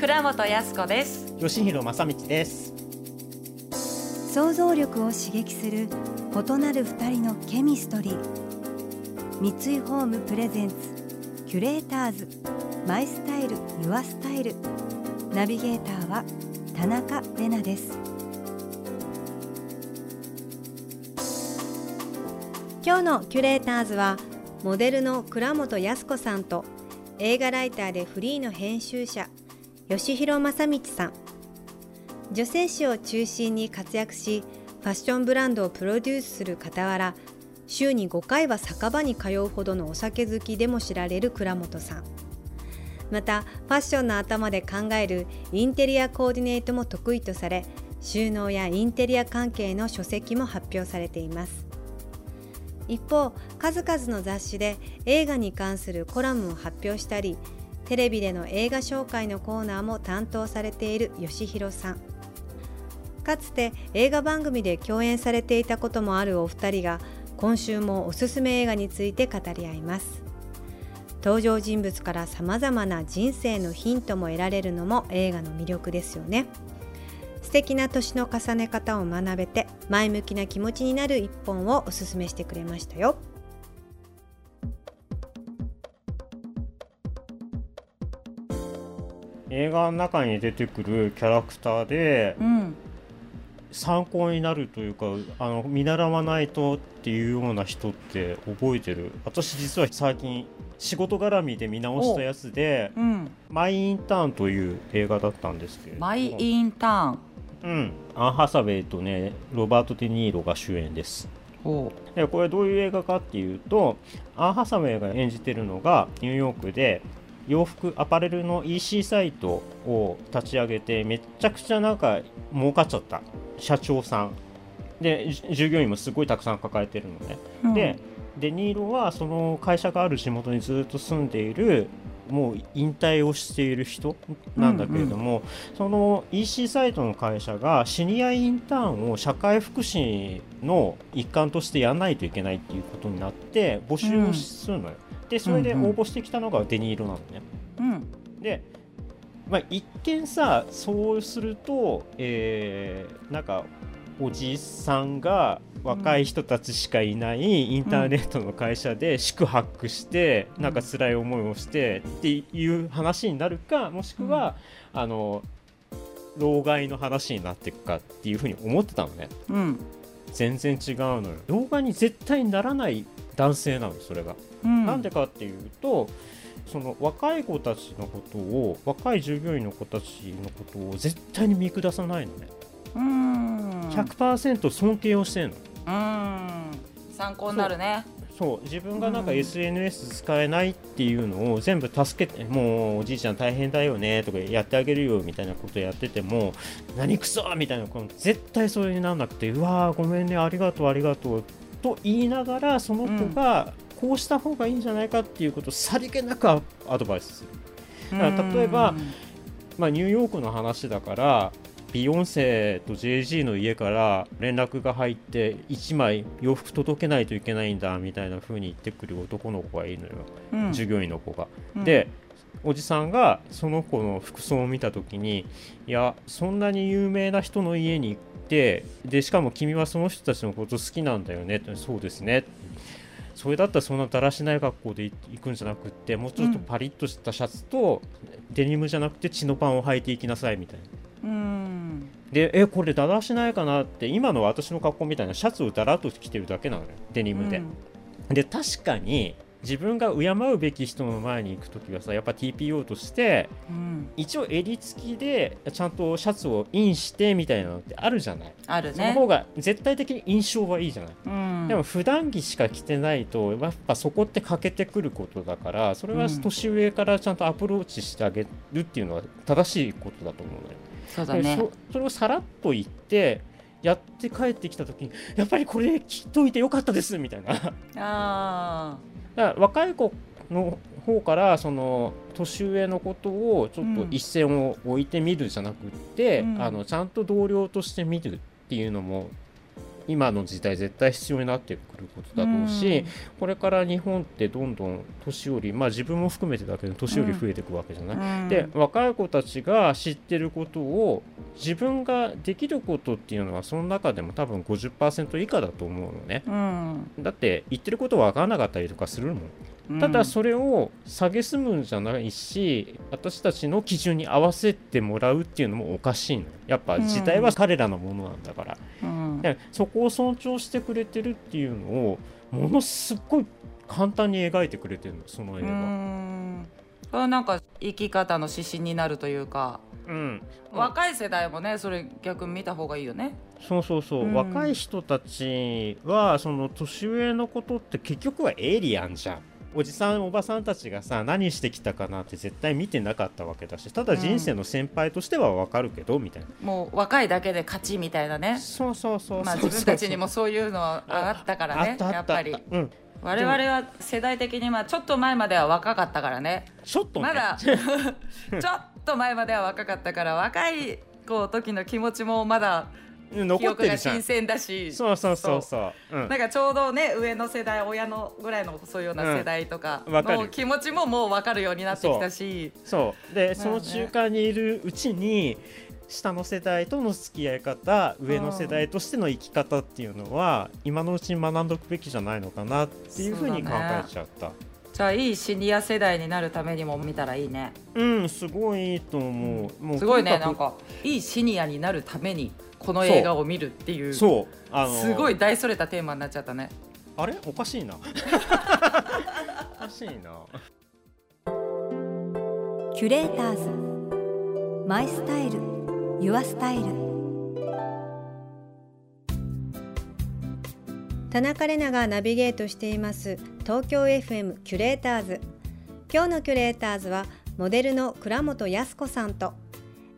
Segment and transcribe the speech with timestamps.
[0.00, 1.36] 倉本康子です。
[1.38, 2.72] 吉弘正道です。
[4.32, 9.40] 想像力を刺激する異なる二人のケミストリー。
[9.42, 10.74] 三井ホームプレゼンツ
[11.46, 12.26] キュレーターズ。
[12.86, 14.54] マイスタイルユアスタイル。
[15.34, 16.24] ナビゲーターは
[16.74, 17.98] 田中れなです。
[22.82, 24.16] 今日のキュレーターズは
[24.64, 26.64] モデルの倉本康子さんと
[27.18, 29.28] 映画ライターでフリーの編集者
[29.90, 31.12] 吉弘正道さん。
[32.30, 34.44] 女性誌を中心に活躍し
[34.82, 37.16] ファッションブランドをプロデュースする傍ら
[37.66, 42.04] 週に5回は酒場に通うほどのお酒好きでも知られる倉本さん。
[43.10, 47.64] またファッションの頭で考えるインテリアコーディネートも得意とされ
[48.00, 51.66] 収納やインテリア関係の書籍も発表されています。
[52.86, 57.36] 一方数々の雑誌で映画に関するコラムを発表したり
[57.90, 62.00] テレビでの映画紹介のコーナーも担当されている吉弘さん。
[63.24, 67.00] かつて映画番組で共演されていたこともあるお二人が
[67.36, 70.22] 今週もおすすめ映画について語り合います。
[71.16, 76.46] 登場人物から様々な人生のヒントも得られるのも映画の魅力ですよね。
[77.42, 83.16] 素敵な年の重ね方を学べて前向きな気持ちになる一本をおすすめしてくれましたよ。
[89.60, 92.74] 映画の中に出てくるキャラクターで、うん
[93.72, 95.06] 参考になるというか
[95.38, 99.12] あの見習わないとっていうような人って覚えてる。
[99.24, 100.46] 私実は最近
[100.78, 106.06] 仕事絡みで見直したやつでうん「マイ・インターン」という映画だったんですけれども。
[106.06, 107.18] マイ・インターン。
[107.62, 111.28] うん、アン・ハサウェイとねロバート・デ・ニーロが主演です。
[111.64, 113.98] おでこれどういう映画かっていうと
[114.36, 117.02] アン・ハサウェイが演じてるのがニューヨークで
[117.50, 122.20] 洋服アパレルの EC サイトを立ち上げてめっちゃくちゃなんか
[122.54, 123.20] 儲かっちゃった。
[123.58, 124.30] 社長さん。
[125.00, 127.74] でじ従業員もすごいたくさん抱えてるのね、うん。
[127.74, 127.98] で
[128.38, 131.88] デニーロはその会社がある地元にずっと住んでいる
[132.28, 134.14] もう引退をしている人
[134.56, 135.42] なんだけれども、
[135.76, 144.94] その EC サイトの会社がシニアインターンを社会福祉の一環としてやらないといけないっていうことになって募集をするのよ、
[145.30, 147.42] でそれで応募してきたのがデニーロなのね、
[147.78, 148.42] うん。
[148.42, 148.62] で、
[149.48, 153.64] まあ、一見さそうすると、えーなんか
[154.22, 160.62] おじさんが若い人たちしかいないインターネットの会社で宿泊して、うん。
[160.64, 164.56] なんか辛い思いをしてっていう話になるかもしくは、
[164.92, 165.42] あの
[166.36, 169.28] 老害の話になっていくかっていうふうに思ってたのね。
[169.48, 169.80] うん。
[170.32, 171.36] 全然違うのよ。
[171.46, 173.06] 老害に絶対にならない
[173.40, 174.36] 男性なのそれが。
[174.62, 174.84] うん。
[174.84, 176.08] なんでかっていうと
[176.66, 182.48] その若い子たちのことを若い従業員の子たちのことを絶対に見下さないのね。
[182.94, 183.80] うん。
[183.88, 185.56] 100%尊敬をしてんの。
[185.86, 186.70] うん。
[187.16, 188.04] 参考になるね。
[188.38, 188.64] そう。
[188.64, 189.38] 自分がなんかうん。
[189.38, 196.52] SNS 使えないっていうのを全部助けてもうおじいちゃん大変だよねとかやってあげるよみたいなことやってても
[196.96, 201.44] 何くそみたいなこの絶対それにならなくてうわーごめんねありがとうありがとう
[201.82, 208.18] と言いながらその子がこうした方がいいんじゃないかっていうことをさりげなくアアドバイスする。
[208.18, 208.94] だから例えば
[209.80, 211.52] まあ、ニューヨークの話だから
[211.92, 220.12] ビヨンセと JG の家から連絡が入って1枚洋服届けないといけないんだみたいな風に言ってくる男の子がいるのよ、
[220.52, 220.72] うん。
[220.72, 221.48] 従業員の子が。
[221.74, 221.84] うん。
[221.84, 222.08] で
[222.62, 225.46] おじさんがその子の服装を見た時に
[225.86, 228.18] いやそんなに有名な人の家に
[228.50, 231.56] てでしかも君はその人たちのこと好きなんだよね。
[231.56, 232.44] ってそうですね。
[233.36, 238.02] それだったらそんなだらしない格好で行くんじゃなくってもうちょっとパリッとしたシャツと、
[238.50, 240.78] デニムじゃなくて血のパンを履いていきなさいみたい
[241.22, 241.30] な。
[241.30, 242.08] うん。
[242.32, 247.62] でえこれだらしないかなって今の私の格好みたいなシャツをだらっと着てるだけなのよデニムで、
[248.28, 254.08] で確かに自分が敬うべき人の前に行く時はさやっぱ TPO としてうん。
[254.16, 258.94] 一応襟付きでちゃんとシャツをインしてみたいなのってあるじゃない、あるね。
[258.94, 261.68] その方が絶対的に印象はいいじゃない、うん。
[261.68, 270.76] でも普段着しか着てないとやっぱそこって欠けてくることだからそれは年上からちゃんとアプローチしてあげるっていうのは正しいことだと思うのよ、
[271.08, 271.42] そうだね。
[271.42, 273.42] でそそれをさらっと言って
[273.82, 277.42] やって帰ってきた時にやっぱりこれ着といてよかったですみたい
[277.94, 278.98] な
[279.36, 280.12] だかあら若い子
[280.50, 286.62] の方からその年上のことをちょっと一線を置いてみるじゃなくって、うん。
[286.62, 288.38] あのちゃんと同僚として見るっ
[288.68, 289.30] ていうのも
[290.10, 293.04] 今の時代絶対必要になってくることあだろうし、
[293.38, 298.48] これから日本ってどんどん年寄りまあ自分も含めてだけど年寄り増えていくわけじゃない、うん。
[298.48, 301.22] で若い子たちが知ってることを
[301.54, 306.42] 自分ができることっていうのはその中でも多分50%以下だと思うのね。
[306.46, 307.22] うん。
[307.22, 309.38] だって言ってること分からなかったりとかするもん。
[309.98, 322.18] ただそれを蔑むんじゃないし私たちの基準に合わせてもらうっていうのもおかしいのやっぱ時代は彼らのものなんだから、うんでそこを尊重してくれてるっていうのを
[322.50, 323.46] ものすっごい
[323.88, 325.72] 簡単に描いてくれてるのその映う画。
[325.72, 326.66] ん。
[327.10, 330.42] それはなんか生き方の指針になるというか、うん、
[330.72, 333.34] 若い世代もねそれ逆に見た方がいいよね。
[333.66, 334.34] そうそうそう、うん。
[334.34, 339.38] 若い人たちはその年上のことって結局はエイリアンじゃん
[339.74, 346.48] おじさんおばさんたちがさ何してきたかなって絶対見てなかったわけだしただ人生の先輩としてはわかるけど、みたいな。
[346.62, 348.58] もう若いだけで勝ちみたいなね。
[348.58, 352.56] そうそうそうまあ自分たちにもそういうのはあったからねやっぱり。
[352.70, 352.90] うん。
[353.22, 356.64] 我々は世代的にまあちょっと前までは若かったからね。
[356.82, 357.28] ちょっとね。
[357.28, 364.14] まだ ちょっと前までは若かったから若い子時の気持ちもまだ記残ってるじゃん。
[364.16, 364.92] 新鮮だし。
[364.92, 366.28] そうそうそうそう、うん。
[366.28, 372.72] なんかちょうどね上の世代親のぐらいのそういうような世代とかの気持ちももう分かるようになってきたし。
[372.84, 373.34] そう。
[373.34, 373.54] で、ね。
[373.54, 375.56] その中間にいるうちに
[376.08, 384.52] 下の世代との付き合い方上の世代としての生き方っていうのは今のうちに学んでおくべきじゃないのかなっていうふうに考えちゃった。
[384.92, 387.72] じゃあいいシニア世代になるためにも見たらいいね。
[387.94, 390.74] うんすごいいいと思う,、もうすごいねなんか
[391.04, 392.50] いいシニアになるために
[392.80, 394.54] この映画を見るっていうそう。
[394.72, 396.70] あのすごい大それたテーマになっちゃったね。
[397.16, 397.36] あれ？
[397.46, 397.94] おかしいな。
[397.94, 398.08] おか
[399.88, 400.12] しいな。
[402.96, 403.68] キュレーターズ。
[404.88, 405.60] マイスタイル。
[406.20, 406.84] ユアスタイル。
[411.30, 413.38] 田中れながナビゲートしています。
[413.60, 415.40] 東京 FM キュレーターズ。
[416.12, 419.52] 今日のキュレーターズはモデルの倉本康子さんと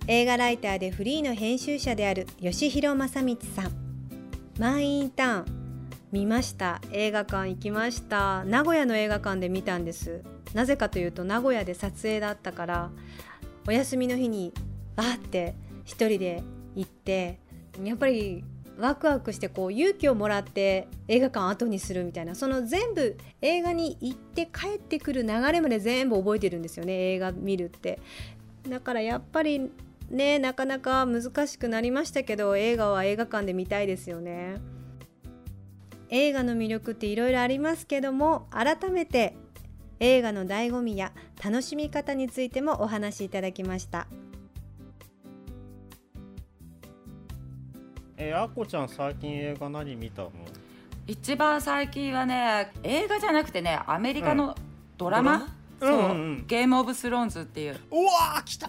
[0.08, 3.72] 映画ライターでフリーの編集者である吉弘正道さん。
[4.58, 5.46] マン・インターン。
[6.10, 6.80] 見ました。
[6.90, 8.44] 映画館行きました。
[8.44, 10.22] 名古屋の映画館で見たんです。
[10.54, 12.90] なぜかというと名古屋で撮影だったから
[13.66, 14.52] お休みの日に
[14.96, 15.54] バーって
[15.84, 16.42] 一人で
[16.74, 17.38] 行って
[17.82, 18.44] やっぱり
[18.78, 28.00] ワクワクしてこう勇気をもらって映画館後にするみたいなその全部映画に行って帰ってくる流れまで全部覚えてるんですよね映画見るって。
[28.68, 29.70] だからやっぱり
[30.12, 34.60] ねなかなか難しくなりましたけど映画は映画館で見たいですよね。
[36.10, 39.34] 映画の魅力っていろいろありますけども改めて
[39.98, 41.12] 映画の醍醐味や
[41.42, 44.06] 楽しみ方についてもお話しいただきました。
[48.18, 50.30] えあこちゃん最近映画何見たの？
[51.06, 54.54] 一番最近はね映画じゃなくてねアメリカの
[54.98, 55.61] ドラマ、ドラマ？
[56.46, 57.76] ゲームオブスローンズっていう。
[57.90, 58.68] うわー来た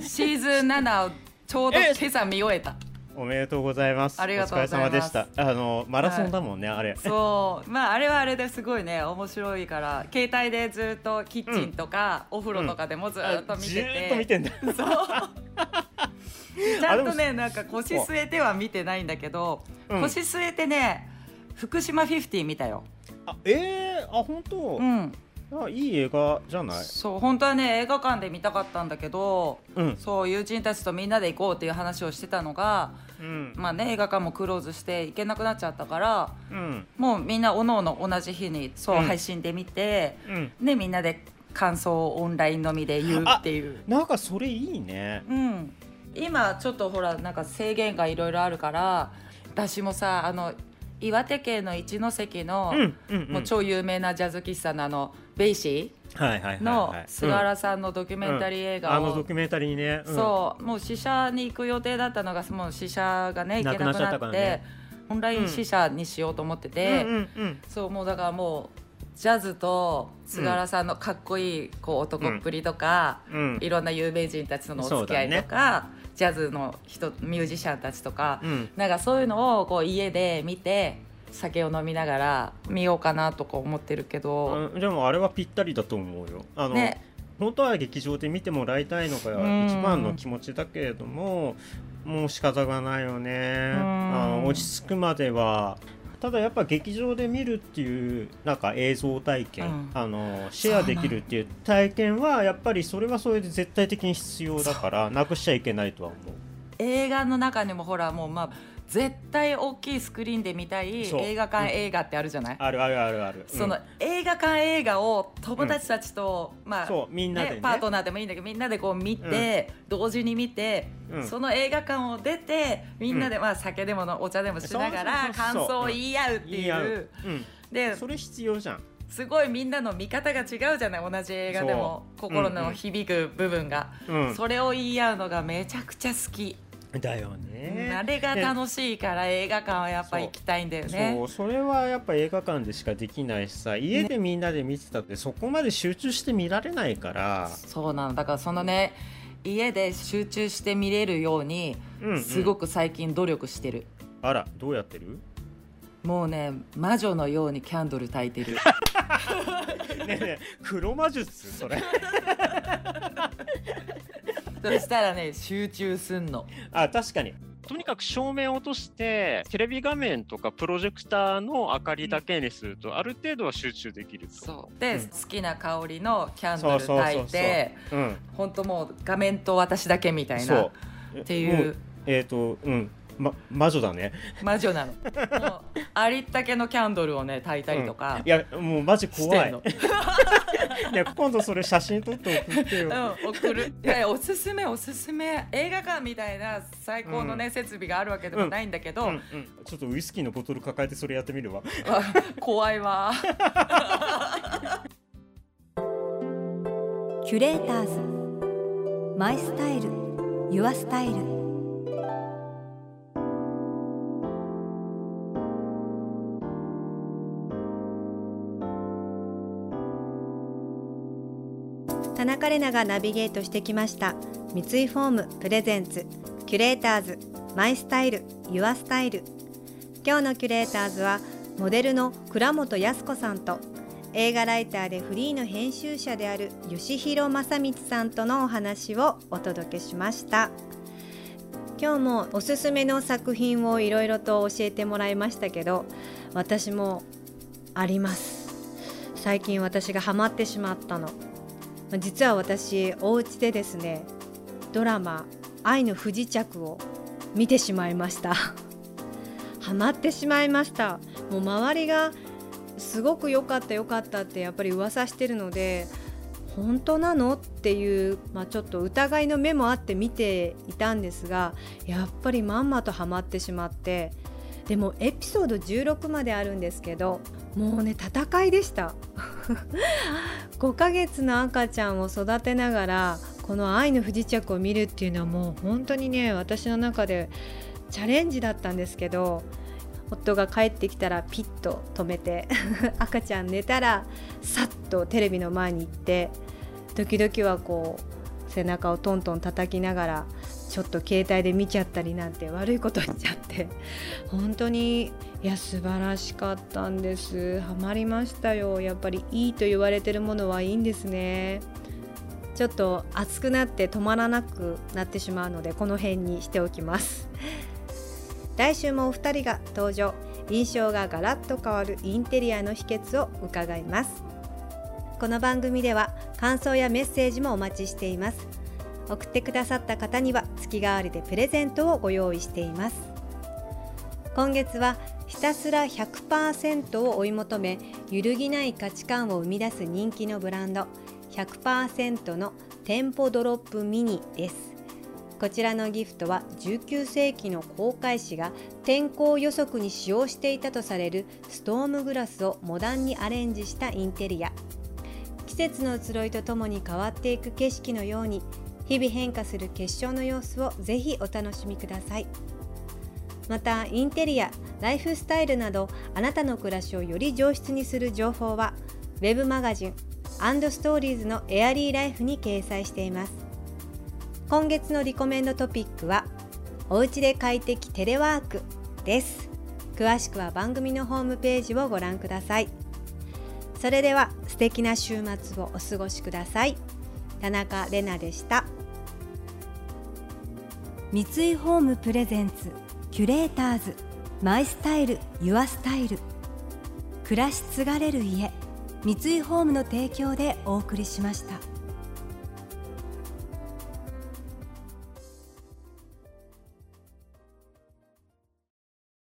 [0.00, 1.10] シーズン7を
[1.46, 2.76] ちょうどえ今朝見終えた。
[3.14, 4.20] おめでとうございます。
[4.20, 4.86] ありがとうございます。
[4.86, 5.50] お疲れ様でした。
[5.50, 6.96] あのマラソンだもんね、あれ。
[6.96, 7.70] そう。
[7.70, 10.06] まああれはあれですごいね面白いから。
[10.12, 14.50] 携帯でずっとキッチンとか、お風呂とかでもずっと見てずて、ーっと見てんだ。
[14.50, 14.74] そう。
[16.80, 20.00] ちゃんとねなんか腰据えては見てないんだけど、うん。
[20.00, 21.08] 腰据えてね
[21.54, 22.84] 福島50見たよ。
[23.26, 25.12] あえー、あ本当、うん
[25.54, 26.84] あいい映画じゃない？
[26.84, 29.96] そう本当はね映画館で見たかったんだけどうん。
[29.98, 33.52] そう友人たちとみんなで行こうっていう話をしてたのがうん。
[33.56, 36.86] まあね映画館もクローズして行けなくなっちゃったからうん。
[36.96, 39.02] もうみんなおのおの同じ日にそう、うん。
[39.02, 40.52] 配信で見てうん。
[40.64, 43.82] でみんなで感想をオンラインのみで言うっていう。
[43.86, 45.22] なんかそれいいね。
[45.28, 45.72] うん、
[46.14, 49.12] 今ちょっとほらなんか制限がいろいろあるから
[49.52, 50.54] 私もさあの
[50.98, 52.72] 岩手県の一関の、
[53.28, 60.62] もう超有名なジャズ喫茶のあのベイシーの菅原さんのドキュメンタリー映画を、あのドキュメンタリーね、うん、そう。
[60.62, 63.62] もう試写に行く予定だったのがもう試写がね。
[63.62, 64.64] 行けなくなってね
[65.08, 67.58] オンライン試写にしようと思ってて、うんうんうん。
[67.68, 73.58] そうもうだからもうジャズと菅原さんのかっこいいこう男っぷりとか、うん。
[73.60, 78.68] いろんな有名人たちとのお付き合いとか、ジャズの人ミュージシャンたちとか、うん。
[78.76, 80.98] なんかそういうのをこう家で見て
[81.32, 86.44] 酒を飲みながら見ようかなとか思ってるけど、うんでもあれはぴったりだと思うよ。
[86.56, 87.02] あの、ね。
[87.38, 91.56] 本当は劇場で見てもらいたいのがうん一番の気持ちだけれども
[92.04, 93.72] もう仕方がないよね。
[93.76, 94.14] うん。
[94.14, 95.78] あの落ち着くまでは。
[96.20, 99.90] ただやっぱ劇場で見るっていうなんか映像体験、うん。
[99.92, 106.34] あのシェアできるっていう体験はやっぱりそれはそれで絶対的に必要だからなくしちゃいけないとは思う。
[106.78, 108.50] 映画の中にもほらもうまあ
[108.92, 113.44] 絶対大きいスクリーンで見たい映画館うん映画ってあるじゃない、あるあるあるある。
[113.48, 117.60] そのうん映画館映画を友達たちと、まあそうみんなでね。
[117.62, 121.26] パートナーでもいいんだけどみんなでこう見て、同時に見て、うん。
[121.26, 127.08] その映画館を出てみんなで、まあ、酒でものお茶でもしながら感想を言い合うって言い合う。
[127.72, 128.82] でそれ必要じゃん。
[129.08, 131.10] すごいみんなの見方が違うじゃない？
[131.10, 134.34] 同じ映画でも心の響く部分が、うん。
[134.34, 136.56] それを言い合うのがめちゃくちゃ好き、
[137.00, 137.94] だよね。
[137.96, 141.14] あれが楽しいから映画館はやっぱ行きたいんだよね。
[141.16, 148.24] そうそれはやっぱ映画館でしかできないしさ家でみんなで見てたってそこまで集中して見られないから、そうなのだ。
[148.24, 148.92] からそのね
[149.44, 151.76] 家で集中して見れるように
[152.22, 153.86] すごく最近努力してる、
[154.20, 155.18] あらどうやってる？
[156.02, 158.56] もうね魔女のようにキャンドル焚いてる。
[160.06, 161.52] ねえねえ黒魔術？
[161.56, 161.80] それ
[164.62, 166.46] そしたらね集中すんの。
[166.70, 167.34] あ確かに。
[167.66, 174.34] とにかく照明を落としてテレビ画面とかプロジェクターの明かりだけにするとある程度は集中できると。
[174.34, 174.80] そう。
[174.80, 175.00] で、うん。
[175.08, 178.16] 好きな香りのキャンドル焚いてうん。
[178.36, 180.70] 本当もう画面と私だけみたいなっ
[181.24, 181.76] ていう。
[182.04, 184.12] えっ、とうん、ま、魔女だね。
[184.42, 184.92] 魔女なの。
[185.94, 188.20] ありったけのキャンドルをね焚いたりとか。
[188.24, 189.50] いやもうマジ怖い。
[190.92, 193.72] いや今度それ写真撮って送ってよ、うん、送る。
[193.84, 195.46] いやおすすめおすすめ。
[195.52, 199.22] 映画館みたいな最高のね、設備があるわけでもないんだけど、うんうん、
[199.64, 201.62] ちょっとウイスキーのボトル抱えてそれやってみるわ。
[201.88, 202.02] あ
[202.40, 203.12] 怖いわ。
[207.24, 208.00] キュレーターズ。
[209.18, 210.02] マイスタイル。
[210.50, 211.41] ユアスタイル
[222.42, 224.16] 田中麗奈がナビゲートしてきました。
[224.52, 226.04] 三井ホームプレゼンツ
[226.44, 227.18] キュレーターズ
[227.54, 229.22] マイスタイルユアスタイル。
[230.04, 231.20] 今日のキュレーターズは
[231.56, 233.60] モデルの倉本康子さんと
[234.12, 240.50] 映画ライターでフリーの編集者である吉弘正光さんとのお話をお届けしました。
[241.80, 245.84] 今日もおすすめの作品をいろいろと教えてもらいましたけど
[246.34, 247.04] 私も
[247.74, 248.52] あります。
[249.14, 251.08] 最近私がハマってしまったの。
[251.98, 254.04] 実は私お家でですね
[254.72, 255.26] ドラマ
[255.62, 256.78] 「愛の不時着」を
[257.34, 258.34] 見てしまいました。
[259.60, 260.98] ハマってしまいました。
[261.30, 262.12] もう周りが
[262.78, 265.86] すごく良かった良かったってやっぱり噂してるので
[266.56, 271.54] 本当なのっていう、まあ、ちょっと疑いの目もあって見ていたんですが
[271.86, 274.12] やっぱりまんまとハマってしまって
[274.72, 277.20] でもエピソード16まであるんですけど
[277.54, 278.94] もうね戦いでした。
[280.58, 287.28] 5ヶ月の赤ちゃんを育てながらこの「愛の不時着」を見るっていうのはもう本当にね私の中で
[287.90, 289.42] チャレンジだったんですけど
[290.10, 292.48] 夫が帰ってきたらピッと止めて
[292.98, 294.06] 赤ちゃん寝たら
[294.40, 296.30] さっとテレビの前に行って
[296.94, 300.26] 時々はこう背中をトントン叩きながら
[300.72, 303.68] ちょっと携帯で見ちゃったりなんて悪いことしちゃって。
[304.32, 305.12] 本当に
[305.42, 307.60] いや素晴らしかったんです。
[307.60, 308.80] ハマりましたよ。
[308.80, 311.60] やっぱりいいと言われてるものはいいんですね。
[312.54, 317.28] ちょっと熱くなって止まらなくなってしまうのでこの辺にしておきます。
[318.56, 320.14] 来週もお二人が登場。
[320.48, 324.22] 印象がガラッと変わるインテリアの秘訣を伺います。
[325.20, 328.61] この番組では感想やメッセージもお待ちしています。
[329.12, 332.96] 送ってくださった方には月替わりでプレゼントをご用意しています。
[334.34, 337.78] 今月はひたすら100%を追い求め
[338.10, 340.86] 揺るぎない価値観を生み出す人気のブランド
[341.32, 342.52] 100%の
[342.84, 344.72] 店舗ドロップミニです。
[345.38, 348.52] こちらのギフトは19世紀の航海士が
[348.84, 354.52] 天候予測に使用していたとされるストームグラスをモダンにアレンジしたインテリア。
[355.46, 358.40] 季節の移ろいとともに変わっていく景色のように
[358.92, 362.26] 日々変化する結晶の様子をぜひお楽しみください。
[363.48, 364.50] またインテリア
[364.82, 368.74] ライフスタイルなどあなたの暮らしをより上質にする情報は
[369.16, 373.32] ウェブマガジンストーリーズのエアリーライフに掲載しています。
[374.50, 376.26] 今月のリコメンドトピックは
[376.90, 378.60] おうちで快適テレワーク
[379.06, 379.48] です。
[379.96, 382.68] 詳しくは番組のホームページをご覧ください。
[383.80, 386.76] それでは素敵な週末をお過ごしください。
[387.40, 388.64] 田中れなでした。
[391.12, 392.72] 三井ホームプレゼンツ
[393.10, 393.94] キュレーターズ
[394.42, 396.18] マイスタイルユアスタイル
[397.22, 398.50] 暮らし継がれる家
[399.04, 401.71] 三井ホームの提供でお送りしました。